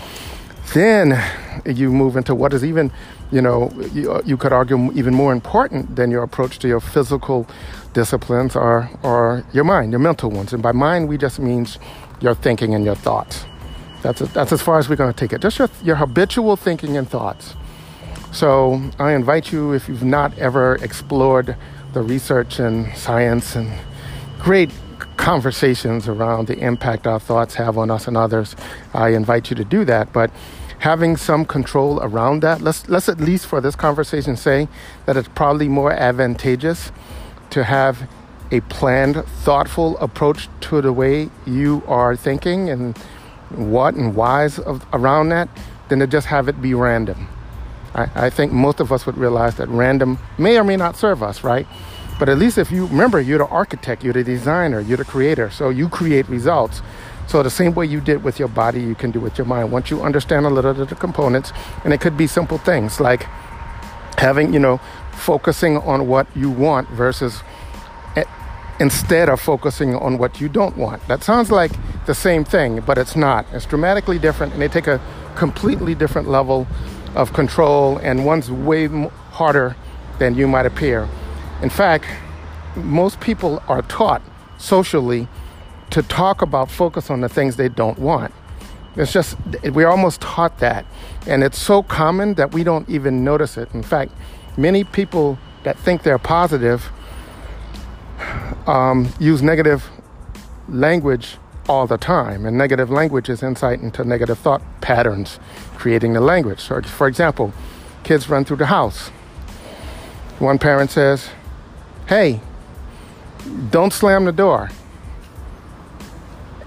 then 0.74 1.22
you 1.64 1.92
move 1.92 2.16
into 2.16 2.34
what 2.34 2.52
is 2.52 2.64
even, 2.64 2.90
you 3.30 3.40
know, 3.40 3.70
you, 3.92 4.20
you 4.26 4.36
could 4.36 4.52
argue 4.52 4.90
even 4.94 5.14
more 5.14 5.32
important 5.32 5.94
than 5.94 6.10
your 6.10 6.24
approach 6.24 6.58
to 6.58 6.66
your 6.66 6.80
physical 6.80 7.46
disciplines 7.92 8.56
or 8.56 8.90
or 9.04 9.44
your 9.52 9.62
mind, 9.62 9.92
your 9.92 10.00
mental 10.00 10.28
ones. 10.28 10.52
And 10.52 10.60
by 10.60 10.72
mind, 10.72 11.08
we 11.08 11.16
just 11.16 11.38
means 11.38 11.78
your 12.20 12.34
thinking 12.34 12.74
and 12.74 12.84
your 12.84 12.96
thoughts. 12.96 13.44
That's 14.02 14.20
a, 14.20 14.26
that's 14.26 14.52
as 14.52 14.60
far 14.60 14.80
as 14.80 14.88
we're 14.88 14.96
going 14.96 15.14
to 15.14 15.18
take 15.18 15.32
it. 15.32 15.40
Just 15.40 15.58
your, 15.60 15.70
your 15.84 15.96
habitual 15.96 16.56
thinking 16.56 16.96
and 16.96 17.08
thoughts. 17.08 17.54
So 18.32 18.82
I 18.98 19.12
invite 19.12 19.52
you, 19.52 19.72
if 19.72 19.88
you've 19.88 20.02
not 20.02 20.36
ever 20.36 20.74
explored 20.82 21.56
the 21.94 22.02
research 22.02 22.58
and 22.58 22.94
science 22.96 23.56
and 23.56 23.72
great 24.38 24.70
conversations 25.16 26.06
around 26.08 26.48
the 26.48 26.58
impact 26.58 27.06
our 27.06 27.18
thoughts 27.18 27.54
have 27.54 27.78
on 27.78 27.90
us 27.90 28.06
and 28.06 28.16
others, 28.16 28.54
I 28.92 29.10
invite 29.10 29.48
you 29.48 29.56
to 29.56 29.64
do 29.64 29.84
that. 29.86 30.12
But 30.12 30.30
having 30.80 31.16
some 31.16 31.46
control 31.46 31.98
around 32.02 32.42
that. 32.42 32.60
Let's 32.60 32.86
let's 32.90 33.08
at 33.08 33.18
least 33.18 33.46
for 33.46 33.60
this 33.62 33.74
conversation 33.74 34.36
say 34.36 34.68
that 35.06 35.16
it's 35.16 35.28
probably 35.28 35.66
more 35.66 35.92
advantageous 35.92 36.92
to 37.50 37.64
have 37.64 38.06
a 38.50 38.60
planned, 38.60 39.24
thoughtful 39.44 39.96
approach 39.98 40.48
to 40.60 40.82
the 40.82 40.92
way 40.92 41.30
you 41.46 41.82
are 41.86 42.14
thinking 42.14 42.68
and 42.68 42.98
what 43.48 43.94
and 43.94 44.14
whys 44.14 44.58
of, 44.58 44.84
around 44.92 45.30
that 45.30 45.48
than 45.88 46.00
to 46.00 46.06
just 46.06 46.26
have 46.26 46.48
it 46.48 46.60
be 46.60 46.74
random. 46.74 47.28
I, 47.94 48.26
I 48.26 48.30
think 48.30 48.52
most 48.52 48.80
of 48.80 48.92
us 48.92 49.06
would 49.06 49.16
realize 49.16 49.56
that 49.56 49.68
random 49.68 50.18
may 50.38 50.58
or 50.58 50.64
may 50.64 50.76
not 50.76 50.96
serve 50.96 51.22
us, 51.22 51.44
right? 51.44 51.66
But 52.18 52.28
at 52.28 52.38
least 52.38 52.58
if 52.58 52.70
you 52.70 52.86
remember, 52.86 53.20
you're 53.20 53.38
the 53.38 53.46
architect, 53.46 54.04
you're 54.04 54.12
the 54.12 54.24
designer, 54.24 54.80
you're 54.80 54.96
the 54.96 55.04
creator, 55.04 55.50
so 55.50 55.68
you 55.68 55.88
create 55.88 56.28
results. 56.28 56.80
So 57.26 57.42
the 57.42 57.50
same 57.50 57.74
way 57.74 57.86
you 57.86 58.00
did 58.00 58.22
with 58.22 58.38
your 58.38 58.48
body, 58.48 58.80
you 58.80 58.94
can 58.94 59.10
do 59.10 59.18
with 59.18 59.38
your 59.38 59.46
mind. 59.46 59.72
Once 59.72 59.90
you 59.90 60.02
understand 60.02 60.46
a 60.46 60.50
little 60.50 60.80
of 60.80 60.88
the 60.88 60.94
components, 60.94 61.52
and 61.84 61.92
it 61.92 62.00
could 62.00 62.16
be 62.16 62.26
simple 62.26 62.58
things 62.58 63.00
like 63.00 63.24
having, 64.18 64.52
you 64.52 64.60
know, 64.60 64.78
focusing 65.12 65.78
on 65.78 66.06
what 66.06 66.26
you 66.36 66.50
want 66.50 66.88
versus 66.90 67.42
eh, 68.16 68.24
instead 68.78 69.28
of 69.28 69.40
focusing 69.40 69.94
on 69.94 70.18
what 70.18 70.40
you 70.40 70.48
don't 70.48 70.76
want. 70.76 71.06
That 71.08 71.22
sounds 71.22 71.50
like 71.50 71.72
the 72.06 72.14
same 72.14 72.44
thing, 72.44 72.80
but 72.80 72.98
it's 72.98 73.16
not. 73.16 73.46
It's 73.52 73.66
dramatically 73.66 74.18
different, 74.18 74.52
and 74.52 74.62
they 74.62 74.68
take 74.68 74.86
a 74.86 75.00
completely 75.34 75.94
different 75.94 76.28
level 76.28 76.66
of 77.14 77.32
control, 77.32 77.98
and 77.98 78.24
one's 78.24 78.50
way 78.50 78.88
harder 79.30 79.76
than 80.18 80.34
you 80.34 80.48
might 80.48 80.66
appear. 80.66 81.08
In 81.62 81.70
fact, 81.70 82.06
most 82.76 83.20
people 83.20 83.62
are 83.68 83.82
taught 83.82 84.22
socially 84.58 85.28
to 85.90 86.02
talk 86.02 86.42
about 86.42 86.70
focus 86.70 87.10
on 87.10 87.20
the 87.20 87.28
things 87.28 87.56
they 87.56 87.68
don't 87.68 87.98
want. 87.98 88.34
It's 88.96 89.12
just, 89.12 89.36
we're 89.64 89.88
almost 89.88 90.20
taught 90.20 90.58
that. 90.58 90.86
And 91.26 91.42
it's 91.42 91.58
so 91.58 91.82
common 91.82 92.34
that 92.34 92.52
we 92.52 92.64
don't 92.64 92.88
even 92.88 93.24
notice 93.24 93.56
it. 93.56 93.72
In 93.74 93.82
fact, 93.82 94.12
many 94.56 94.84
people 94.84 95.38
that 95.64 95.78
think 95.78 96.02
they're 96.02 96.18
positive 96.18 96.90
um, 98.66 99.12
use 99.18 99.42
negative 99.42 99.90
language 100.68 101.36
all 101.68 101.86
the 101.86 101.98
time. 101.98 102.46
And 102.46 102.56
negative 102.56 102.90
language 102.90 103.28
is 103.28 103.42
insight 103.42 103.80
into 103.80 104.04
negative 104.04 104.38
thought 104.38 104.62
patterns, 104.80 105.38
creating 105.76 106.12
the 106.12 106.20
language. 106.20 106.60
So, 106.60 106.80
for 106.82 107.06
example, 107.06 107.52
kids 108.02 108.28
run 108.28 108.44
through 108.44 108.58
the 108.58 108.66
house. 108.66 109.08
One 110.38 110.58
parent 110.58 110.90
says, 110.90 111.30
Hey, 112.06 112.40
don't 113.70 113.92
slam 113.92 114.24
the 114.24 114.32
door 114.32 114.70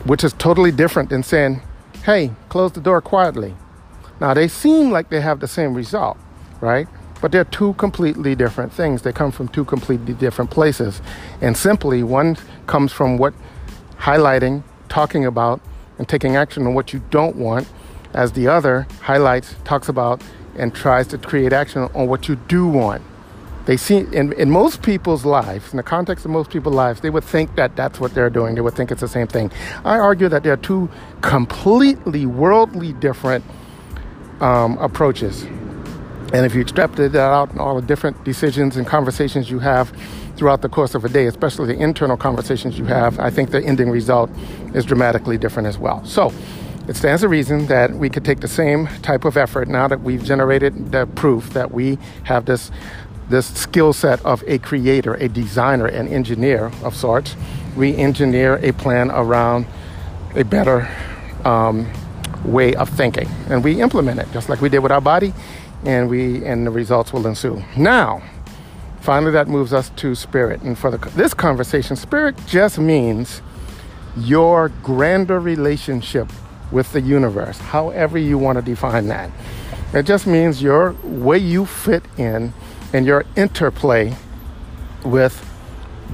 which 0.08 0.24
is 0.24 0.34
totally 0.34 0.72
different 0.72 1.10
than 1.10 1.22
saying, 1.22 1.62
hey, 2.06 2.32
close 2.50 2.72
the 2.72 2.80
door 2.80 3.02
quietly. 3.02 3.54
Now, 4.20 4.34
they 4.34 4.48
seem 4.48 4.90
like 4.90 5.10
they 5.10 5.22
have 5.22 5.42
the 5.42 5.48
same 5.48 5.74
result, 5.74 6.18
right? 6.62 6.88
But 7.22 7.32
they're 7.32 7.44
two 7.44 7.74
completely 7.74 8.34
different 8.34 8.72
things. 8.72 9.02
They 9.02 9.12
come 9.12 9.32
from 9.32 9.48
two 9.50 9.66
completely 9.66 10.14
different 10.14 10.50
places. 10.50 11.02
And 11.42 11.58
simply, 11.58 12.04
one 12.04 12.38
comes 12.68 12.92
from 12.94 13.18
what 13.18 13.34
highlighting, 13.98 14.64
talking 14.98 15.28
about, 15.28 15.62
and 16.00 16.10
taking 16.10 16.36
action 16.36 16.66
on 16.66 16.74
what 16.74 16.92
you 16.92 17.00
don't 17.12 17.36
want, 17.36 17.70
as 18.16 18.32
the 18.32 18.48
other 18.48 18.88
highlights, 19.02 19.54
talks 19.64 19.88
about, 19.90 20.24
and 20.58 20.74
tries 20.74 21.06
to 21.06 21.20
create 21.20 21.54
action 21.54 21.84
on 21.94 22.08
what 22.08 22.28
you 22.28 22.36
do 22.48 22.68
want. 22.68 23.04
They 23.68 23.78
see 23.78 23.98
in, 24.12 24.34
in 24.34 24.50
most 24.50 24.82
people's 24.82 25.24
lives, 25.24 25.72
in 25.72 25.78
the 25.78 25.84
context 25.84 26.26
of 26.26 26.32
most 26.32 26.50
people's 26.50 26.74
lives, 26.74 27.02
they 27.02 27.12
would 27.12 27.24
think 27.24 27.56
that 27.58 27.76
that's 27.76 28.00
what 28.00 28.16
they're 28.16 28.32
doing. 28.32 28.56
They 28.56 28.62
would 28.62 28.74
think 28.74 28.90
it's 28.90 29.02
the 29.02 29.08
same 29.08 29.28
thing. 29.28 29.52
I 29.86 30.00
argue 30.00 30.30
that 30.30 30.42
there 30.42 30.54
are 30.54 30.64
two 30.72 30.90
completely 31.22 32.26
worldly 32.26 32.94
different 32.94 33.46
um, 34.40 34.80
approaches. 34.80 35.44
And 36.34 36.44
if 36.44 36.56
you 36.56 36.62
extrapolate 36.62 37.12
that 37.12 37.30
out 37.38 37.52
and 37.52 37.60
all 37.60 37.76
the 37.80 37.86
different 37.86 38.24
decisions 38.24 38.78
and 38.78 38.88
conversations 38.88 39.52
you 39.52 39.60
have 39.60 39.94
throughout 40.38 40.62
the 40.62 40.70
course 40.70 40.96
of 40.96 41.04
a 41.04 41.10
day, 41.10 41.26
especially 41.26 41.74
the 41.74 41.82
internal 41.82 42.16
conversations 42.16 42.78
you 42.78 42.86
have, 42.86 43.20
I 43.20 43.30
think 43.30 43.52
the 43.52 43.64
ending 43.64 43.90
result 43.90 44.30
is 44.74 44.86
dramatically 44.86 45.38
different 45.38 45.68
as 45.68 45.78
well. 45.78 46.06
So 46.06 46.32
it 46.88 46.96
stands 46.96 47.22
to 47.22 47.28
reason 47.28 47.68
that 47.68 47.92
we 47.94 48.10
could 48.10 48.24
take 48.24 48.40
the 48.40 48.48
same 48.48 48.88
type 49.02 49.26
of 49.26 49.36
effort 49.36 49.68
now 49.68 49.88
that 49.88 50.02
we've 50.02 50.24
generated 50.24 50.92
the 50.92 51.06
proof 51.06 51.50
that 51.50 51.72
we 51.72 51.98
have 52.24 52.46
this 52.46 52.72
this 53.30 53.46
skill 53.60 53.92
set 53.92 54.24
of 54.26 54.42
a 54.48 54.58
creator, 54.60 55.16
a 55.16 55.28
designer, 55.28 55.86
an 55.86 56.08
engineer 56.08 56.72
of 56.82 56.96
sorts. 56.96 57.36
We 57.76 57.94
engineer 57.94 58.58
a 58.64 58.72
plan 58.72 59.12
around 59.12 59.66
a 60.34 60.46
better 60.46 60.88
um, 61.44 61.92
way 62.46 62.74
of 62.76 62.88
thinking, 62.88 63.28
and 63.50 63.66
we 63.66 63.82
implement 63.82 64.22
it 64.22 64.32
just 64.32 64.48
like 64.48 64.62
we 64.62 64.70
did 64.70 64.80
with 64.80 64.94
our 64.94 65.02
body, 65.02 65.34
and 65.84 66.10
we 66.10 66.46
and 66.46 66.66
the 66.66 66.72
results 66.72 67.12
will 67.12 67.28
ensue. 67.28 67.62
Now, 67.76 68.22
finally, 69.08 69.32
that 69.32 69.48
moves 69.48 69.72
us 69.72 69.90
to 69.96 70.14
spirit, 70.14 70.62
and 70.64 70.78
for 70.78 70.92
the, 70.92 70.98
this 71.12 71.34
conversation, 71.34 71.96
spirit 71.96 72.36
just 72.46 72.78
means 72.78 73.42
your 74.18 74.68
grander 74.84 75.40
relationship 75.40 76.28
with 76.74 76.92
the 76.92 77.00
universe, 77.00 77.58
however 77.58 78.18
you 78.18 78.38
want 78.38 78.58
to 78.58 78.62
define 78.62 79.08
that. 79.08 79.32
It 79.94 80.04
just 80.04 80.28
means 80.28 80.62
your 80.62 80.94
way 81.06 81.38
you 81.38 81.66
fit 81.66 82.04
in 82.18 82.52
and 82.92 83.06
your 83.06 83.24
interplay 83.38 84.14
with 85.06 85.42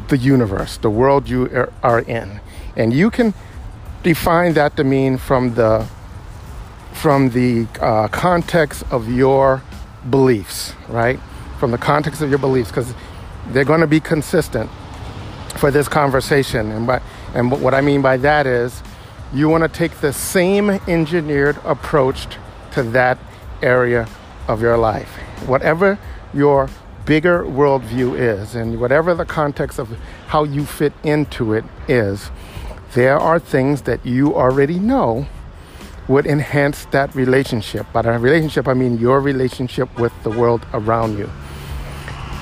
the 0.10 0.18
universe, 0.18 0.78
the 0.78 0.92
world 0.92 1.28
you 1.28 1.68
are 1.82 2.02
in. 2.02 2.42
And 2.76 2.94
you 2.94 3.10
can 3.10 3.34
define 4.04 4.54
that 4.54 4.78
to 4.78 4.84
mean 4.84 5.18
from 5.18 5.56
the 5.56 5.88
from 6.92 7.32
the 7.32 7.66
uh, 7.82 8.08
context 8.10 8.84
of 8.92 9.12
your 9.12 9.64
beliefs, 10.08 10.76
right? 10.88 11.20
From 11.63 11.72
the 11.72 11.77
context 11.77 12.22
of 12.22 12.29
your 12.29 12.39
beliefs, 12.39 12.72
because 12.72 12.93
they're 13.48 13.63
going 13.63 13.79
to 13.79 13.88
be 13.88 14.01
consistent 14.01 14.70
for 15.55 15.72
this 15.72 15.88
conversation. 15.88 16.70
And, 16.74 16.86
by, 16.86 17.01
and 17.34 17.50
what 17.50 17.74
I 17.74 17.79
mean 17.79 18.01
by 18.01 18.17
that 18.17 18.46
is 18.46 18.84
you 19.34 19.48
want 19.48 19.63
to 19.63 19.70
take 19.70 20.01
the 20.01 20.12
same 20.12 20.70
engineered 20.70 21.58
approach 21.63 22.27
to 22.74 22.84
that 22.84 23.17
area 23.62 24.10
of 24.50 24.62
your 24.62 24.75
life. 24.75 25.08
Whatever 25.46 25.98
your 26.34 26.67
bigger 27.05 27.46
worldview 27.46 28.20
is, 28.20 28.55
and 28.55 28.82
whatever 28.82 29.15
the 29.15 29.24
context 29.24 29.79
of 29.79 29.88
how 30.27 30.43
you 30.43 30.65
fit 30.65 30.91
into 31.01 31.53
it 31.53 31.63
is, 31.88 32.29
there 32.93 33.17
are 33.17 33.39
things 33.39 33.84
that 33.84 34.05
you 34.05 34.36
already 34.36 34.79
know 34.79 35.27
would 36.10 36.25
enhance 36.25 36.84
that 36.88 37.15
relationship. 37.15 37.88
By 37.93 38.01
that 38.01 38.20
relationship, 38.20 38.67
I 38.67 38.74
mean 38.74 38.98
your 38.98 39.22
relationship 39.22 39.98
with 39.98 40.12
the 40.24 40.29
world 40.29 40.65
around 40.74 41.17
you. 41.17 41.29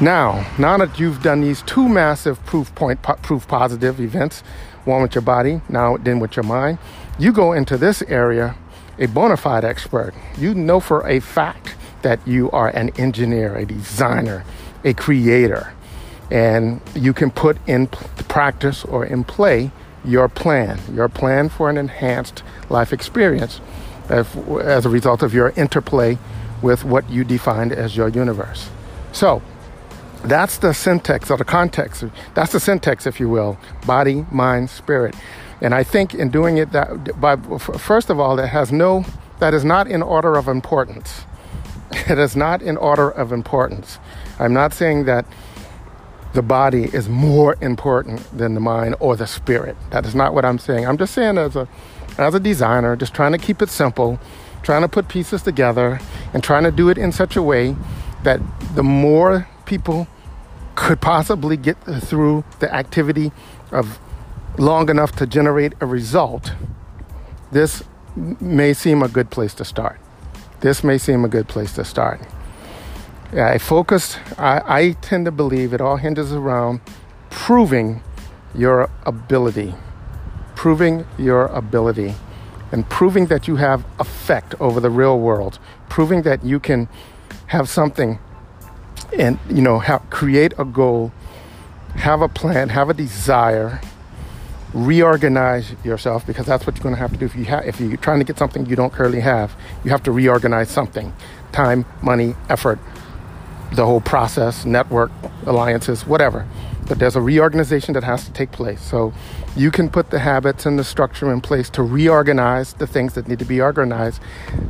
Now, 0.02 0.52
now 0.58 0.78
that 0.78 1.00
you've 1.00 1.22
done 1.22 1.42
these 1.42 1.62
two 1.62 1.88
massive 1.88 2.44
proof 2.44 2.74
point, 2.74 3.04
proof 3.04 3.48
positive 3.48 4.00
events, 4.00 4.42
one 4.84 5.04
with 5.04 5.14
your 5.14 5.22
body, 5.22 5.62
now 5.70 5.98
then 5.98 6.20
with 6.20 6.36
your 6.36 6.44
mind, 6.44 6.80
you 7.20 7.32
go 7.32 7.54
into 7.54 7.78
this 7.78 8.02
area 8.04 8.56
a 8.98 9.06
bona 9.06 9.38
fide 9.38 9.64
expert. 9.64 10.16
You 10.40 10.56
know 10.56 10.80
for 10.80 11.08
a 11.08 11.20
fact 11.20 11.76
that 12.02 12.20
you 12.28 12.50
are 12.50 12.70
an 12.70 12.90
engineer, 12.98 13.56
a 13.56 13.64
designer, 13.64 14.44
a 14.84 14.96
creator, 14.96 15.72
and 16.32 16.82
you 16.96 17.14
can 17.14 17.30
put 17.30 17.58
in 17.68 17.86
practice 18.28 18.84
or 18.84 19.06
in 19.06 19.24
play 19.24 19.70
your 20.04 20.28
plan, 20.28 20.80
your 20.92 21.10
plan 21.10 21.48
for 21.48 21.70
an 21.70 21.78
enhanced 21.78 22.42
life 22.70 22.92
experience 22.92 23.62
as, 24.10 24.36
as 24.64 24.84
a 24.84 24.90
result 24.90 25.22
of 25.22 25.32
your 25.32 25.50
interplay 25.52 26.18
with 26.64 26.84
what 26.84 27.08
you 27.08 27.24
defined 27.24 27.72
as 27.72 27.96
your 27.96 28.08
universe. 28.08 28.72
So, 29.12 29.44
that's 30.24 30.58
the 30.58 30.74
syntax 30.74 31.32
or 31.32 31.38
the 31.38 31.46
context. 31.46 32.04
That's 32.34 32.52
the 32.52 32.60
syntax, 32.60 33.08
if 33.08 33.20
you 33.20 33.30
will 33.30 33.58
body, 33.86 34.26
mind, 34.32 34.70
spirit. 34.70 35.16
And 35.62 35.74
I 35.74 35.84
think 35.84 36.14
in 36.14 36.30
doing 36.30 36.58
it 36.58 36.72
that, 36.72 37.20
by, 37.20 37.36
first 37.58 38.10
of 38.10 38.20
all, 38.20 38.36
that 38.36 38.48
has 38.48 38.72
no, 38.72 39.06
that 39.40 39.54
is 39.54 39.64
not 39.64 39.88
in 39.88 40.02
order 40.02 40.36
of 40.36 40.48
importance. 40.48 41.26
It 42.08 42.18
is 42.18 42.38
not 42.38 42.62
in 42.62 42.78
order 42.78 43.10
of 43.10 43.34
importance. 43.34 44.00
I'm 44.40 44.54
not 44.54 44.74
saying 44.74 45.06
that 45.06 45.26
the 46.34 46.42
body 46.42 46.86
is 46.86 47.10
more 47.10 47.58
important 47.60 48.22
than 48.38 48.54
the 48.54 48.62
mind 48.62 48.96
or 49.02 49.18
the 49.18 49.28
spirit. 49.28 49.76
That 49.90 50.06
is 50.06 50.16
not 50.16 50.34
what 50.34 50.46
I'm 50.46 50.58
saying. 50.58 50.88
I'm 50.88 50.98
just 50.98 51.14
saying 51.14 51.38
as 51.38 51.58
a 51.58 51.68
as 52.18 52.34
a 52.34 52.40
designer, 52.40 52.96
just 52.96 53.14
trying 53.14 53.34
to 53.34 53.38
keep 53.38 53.62
it 53.62 53.70
simple, 53.70 54.20
trying 54.64 54.82
to 54.82 54.88
put 54.88 55.08
pieces 55.10 55.42
together 55.42 56.00
and 56.34 56.44
trying 56.44 56.64
to 56.64 56.72
do 56.72 56.90
it 56.90 56.98
in 56.98 57.12
such 57.12 57.36
a 57.36 57.42
way 57.42 57.76
that 58.24 58.40
the 58.76 58.84
more 58.84 59.48
people 59.72 60.08
could 60.76 61.00
possibly 61.02 61.58
get 61.58 61.78
through 62.10 62.44
the 62.60 62.74
activity 62.82 63.32
of 63.72 64.00
long 64.58 64.90
enough 64.90 65.12
to 65.14 65.26
generate 65.26 65.74
a 65.80 65.86
result, 65.86 66.54
this 67.52 67.84
may 68.40 68.74
seem 68.74 69.02
a 69.04 69.08
good 69.08 69.30
place 69.30 69.54
to 69.54 69.66
start 69.66 70.00
this 70.62 70.84
may 70.84 70.98
seem 70.98 71.26
a 71.26 71.28
good 71.28 71.48
place 71.48 71.74
to 71.74 71.84
start. 71.84 72.22
I 73.34 73.58
focus, 73.58 74.18
I, 74.38 74.62
I 74.80 74.92
tend 75.02 75.26
to 75.26 75.32
believe 75.32 75.74
it 75.74 75.82
all 75.82 75.98
hinges 75.98 76.32
around 76.32 76.82
proving 77.30 78.02
your 78.54 78.90
ability. 79.06 79.74
Proving 80.56 81.06
your 81.18 81.48
ability. 81.48 82.14
and 82.72 82.90
proving 82.90 83.28
that 83.28 83.48
you 83.48 83.58
have 83.58 83.86
effect 84.00 84.56
over 84.62 84.80
the 84.80 84.90
real 84.90 85.20
world, 85.20 85.60
proving 85.90 86.22
that 86.24 86.44
you 86.46 86.60
can 86.60 86.88
have 87.48 87.68
something 87.70 88.20
and 89.18 89.40
you 89.50 89.62
know 89.62 89.80
have, 89.80 90.10
create 90.10 90.54
a 90.58 90.66
goal, 90.66 91.12
have 91.96 92.22
a 92.22 92.30
plan, 92.30 92.70
have 92.70 92.90
a 92.90 92.94
desire, 92.94 93.82
reorganize 94.74 95.76
yourself 95.84 96.26
because 96.26 96.46
that's 96.46 96.66
what 96.66 96.76
you're 96.76 96.84
going 96.84 96.96
to 96.96 97.02
have 97.02 97.12
to 97.12 97.18
do 97.18 97.26
if 97.26 97.36
you 97.36 97.46
if 97.46 97.80
you're 97.80 97.98
trying 97.98 98.20
to 98.20 98.26
get 98.26 98.38
something 98.38 98.66
you 98.66 98.76
don't 98.76 98.94
currently 98.94 99.22
have. 99.22 99.56
You 99.84 99.92
have 99.92 100.04
to 100.04 100.12
reorganize 100.12 100.70
something, 100.70 101.14
time, 101.52 101.86
money, 102.02 102.36
effort, 102.50 102.80
the 103.74 103.86
whole 103.86 104.02
process, 104.02 104.66
network, 104.66 105.12
alliances, 105.46 106.06
whatever. 106.06 106.48
But 106.88 107.00
there's 107.00 107.16
a 107.16 107.22
reorganization 107.22 107.94
that 107.94 108.04
has 108.04 108.26
to 108.26 108.34
take 108.34 108.52
place. 108.52 108.82
So 108.82 109.14
you 109.56 109.72
can 109.72 109.90
put 109.90 110.10
the 110.10 110.20
habits 110.20 110.66
and 110.66 110.78
the 110.78 110.84
structure 110.84 111.32
in 111.32 111.40
place 111.40 111.70
to 111.72 111.84
reorganize 111.84 112.74
the 112.74 112.88
things 112.88 113.14
that 113.14 113.28
need 113.28 113.40
to 113.40 113.46
be 113.46 113.62
organized 113.62 114.22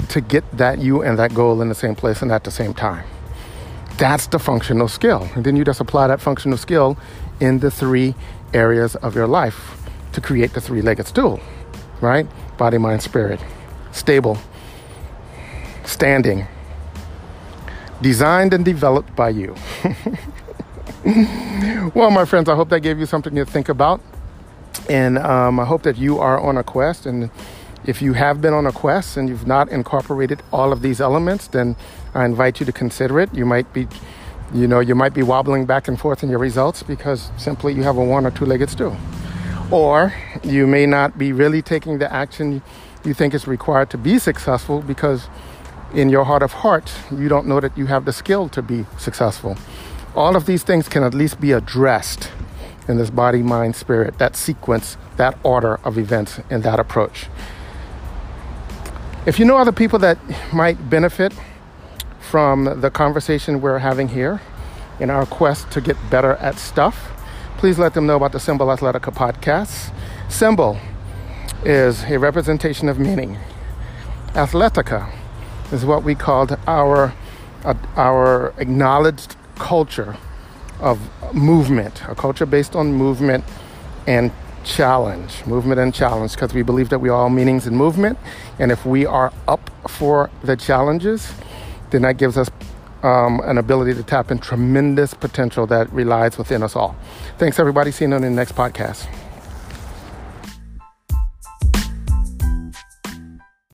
to 0.10 0.22
get 0.22 0.50
that 0.56 0.80
you 0.80 1.02
and 1.02 1.18
that 1.18 1.34
goal 1.34 1.62
in 1.62 1.70
the 1.70 1.76
same 1.76 1.96
place 1.96 2.22
and 2.22 2.32
at 2.32 2.44
the 2.44 2.52
same 2.52 2.74
time. 2.74 3.06
That's 4.02 4.26
the 4.26 4.40
functional 4.40 4.88
skill. 4.88 5.30
And 5.36 5.46
then 5.46 5.56
you 5.56 5.64
just 5.64 5.80
apply 5.80 6.08
that 6.08 6.20
functional 6.20 6.58
skill 6.58 6.98
in 7.40 7.60
the 7.60 7.70
three 7.70 8.16
areas 8.52 8.96
of 8.96 9.14
your 9.14 9.28
life 9.28 9.78
to 10.14 10.20
create 10.20 10.56
the 10.56 10.60
three 10.60 10.82
legged 10.82 11.06
stool, 11.06 11.40
right? 12.02 12.28
Body, 12.58 12.80
mind, 12.80 13.04
spirit. 13.04 13.40
Stable, 13.92 14.40
standing, 15.86 16.48
designed 18.02 18.56
and 18.56 18.66
developed 18.66 19.16
by 19.16 19.30
you. 19.30 19.56
well, 21.94 22.10
my 22.10 22.26
friends, 22.26 22.50
I 22.50 22.56
hope 22.56 22.70
that 22.70 22.80
gave 22.80 22.98
you 22.98 23.06
something 23.06 23.36
to 23.36 23.46
think 23.46 23.70
about. 23.70 24.02
And 24.90 25.20
um, 25.20 25.60
I 25.60 25.66
hope 25.66 25.84
that 25.84 25.98
you 25.98 26.18
are 26.18 26.40
on 26.40 26.58
a 26.58 26.64
quest. 26.64 27.06
And 27.06 27.30
if 27.86 28.02
you 28.02 28.14
have 28.14 28.42
been 28.42 28.54
on 28.54 28.68
a 28.68 28.72
quest 28.72 29.18
and 29.18 29.28
you've 29.28 29.48
not 29.48 29.70
incorporated 29.70 30.44
all 30.54 30.72
of 30.72 30.82
these 30.82 31.02
elements, 31.02 31.48
then 31.48 31.76
I 32.14 32.26
invite 32.26 32.60
you 32.60 32.66
to 32.66 32.72
consider 32.72 33.20
it. 33.20 33.34
You 33.34 33.46
might 33.46 33.72
be, 33.74 33.88
you 34.54 34.68
know, 34.68 34.80
you 34.80 34.94
might 34.94 35.14
be 35.14 35.24
wobbling 35.24 35.66
back 35.66 35.88
and 35.88 36.00
forth 36.00 36.22
in 36.24 36.30
your 36.30 36.40
results 36.40 36.84
because 36.84 37.32
simply 37.38 37.74
you 37.74 37.84
have 37.84 37.98
a 37.98 38.04
one 38.04 38.26
or 38.26 38.32
two 38.32 38.46
legged 38.46 38.70
stool. 38.70 38.96
Or 39.72 40.14
you 40.44 40.68
may 40.68 40.86
not 40.86 41.18
be 41.18 41.32
really 41.32 41.62
taking 41.62 41.98
the 41.98 42.12
action 42.14 42.62
you 43.04 43.14
think 43.14 43.34
is 43.34 43.48
required 43.48 43.90
to 43.92 43.98
be 43.98 44.20
successful 44.20 44.82
because 44.82 45.28
in 45.94 46.10
your 46.10 46.26
heart 46.26 46.44
of 46.44 46.54
hearts, 46.54 46.98
you 47.12 47.28
don't 47.28 47.48
know 47.48 47.60
that 47.60 47.78
you 47.78 47.88
have 47.88 48.06
the 48.06 48.14
skill 48.14 48.48
to 48.50 48.62
be 48.62 48.86
successful. 48.98 49.58
All 50.16 50.36
of 50.36 50.46
these 50.46 50.64
things 50.64 50.88
can 50.88 51.04
at 51.04 51.14
least 51.14 51.42
be 51.42 51.52
addressed 51.52 52.30
in 52.88 52.98
this 52.98 53.10
body, 53.10 53.42
mind, 53.42 53.76
spirit, 53.76 54.18
that 54.18 54.36
sequence, 54.36 54.98
that 55.18 55.38
order 55.44 55.80
of 55.84 55.98
events, 55.98 56.40
and 56.50 56.64
that 56.64 56.80
approach. 56.80 57.28
If 59.24 59.38
you 59.38 59.46
know 59.46 59.58
other 59.58 59.72
people 59.72 60.00
that 60.00 60.18
might 60.52 60.90
benefit 60.90 61.32
from 62.20 62.82
the 62.82 62.90
conversation 62.90 63.62
we're 63.62 63.78
having 63.78 64.08
here 64.08 64.42
in 65.00 65.12
our 65.12 65.28
quest 65.28 65.70
to 65.74 65.82
get 65.82 65.96
better 66.10 66.38
at 66.38 66.58
stuff, 66.58 67.12
please 67.58 67.78
let 67.78 67.94
them 67.94 68.08
know 68.08 68.16
about 68.16 68.32
the 68.32 68.40
Symbol 68.40 68.66
Athletica 68.66 69.14
podcast. 69.14 69.94
Symbol 70.28 70.80
is 71.64 72.04
a 72.06 72.18
representation 72.18 72.90
of 72.90 72.98
meaning. 72.98 73.38
Athletica 74.30 75.14
is 75.72 75.86
what 75.86 76.02
we 76.02 76.16
called 76.16 76.58
our 76.66 77.14
uh, 77.64 77.76
our 77.96 78.56
acknowledged 78.58 79.36
culture 79.60 80.18
of 80.80 81.00
movement, 81.32 82.02
a 82.10 82.16
culture 82.16 82.48
based 82.48 82.76
on 82.76 82.92
movement 82.92 83.46
and 84.08 84.32
challenge, 84.64 85.46
movement 85.46 85.80
and 85.80 85.94
challenge, 85.94 86.34
because 86.34 86.54
we 86.54 86.62
believe 86.62 86.90
that 86.90 87.00
we 87.00 87.10
are 87.10 87.16
all 87.16 87.30
meanings 87.30 87.68
in 87.68 87.76
movement, 87.76 88.18
and 88.60 88.72
if 88.72 88.86
we 88.86 89.06
are 89.06 89.32
up 89.48 89.70
for 89.88 90.30
the 90.44 90.56
challenges, 90.56 91.34
then 91.92 92.04
that 92.04 92.18
gives 92.18 92.38
us 92.38 92.50
um, 93.04 93.42
an 93.44 93.58
ability 93.58 93.94
to 93.94 94.04
tap 94.04 94.32
in 94.32 94.38
tremendous 94.38 95.14
potential 95.14 95.66
that 95.68 95.92
relies 95.92 96.38
within 96.38 96.64
us 96.64 96.76
all. 96.76 96.96
Thanks, 97.38 97.60
everybody. 97.60 97.92
See 97.92 98.06
you 98.06 98.14
on 98.14 98.22
the 98.22 98.30
next 98.30 98.56
podcast. 98.56 99.08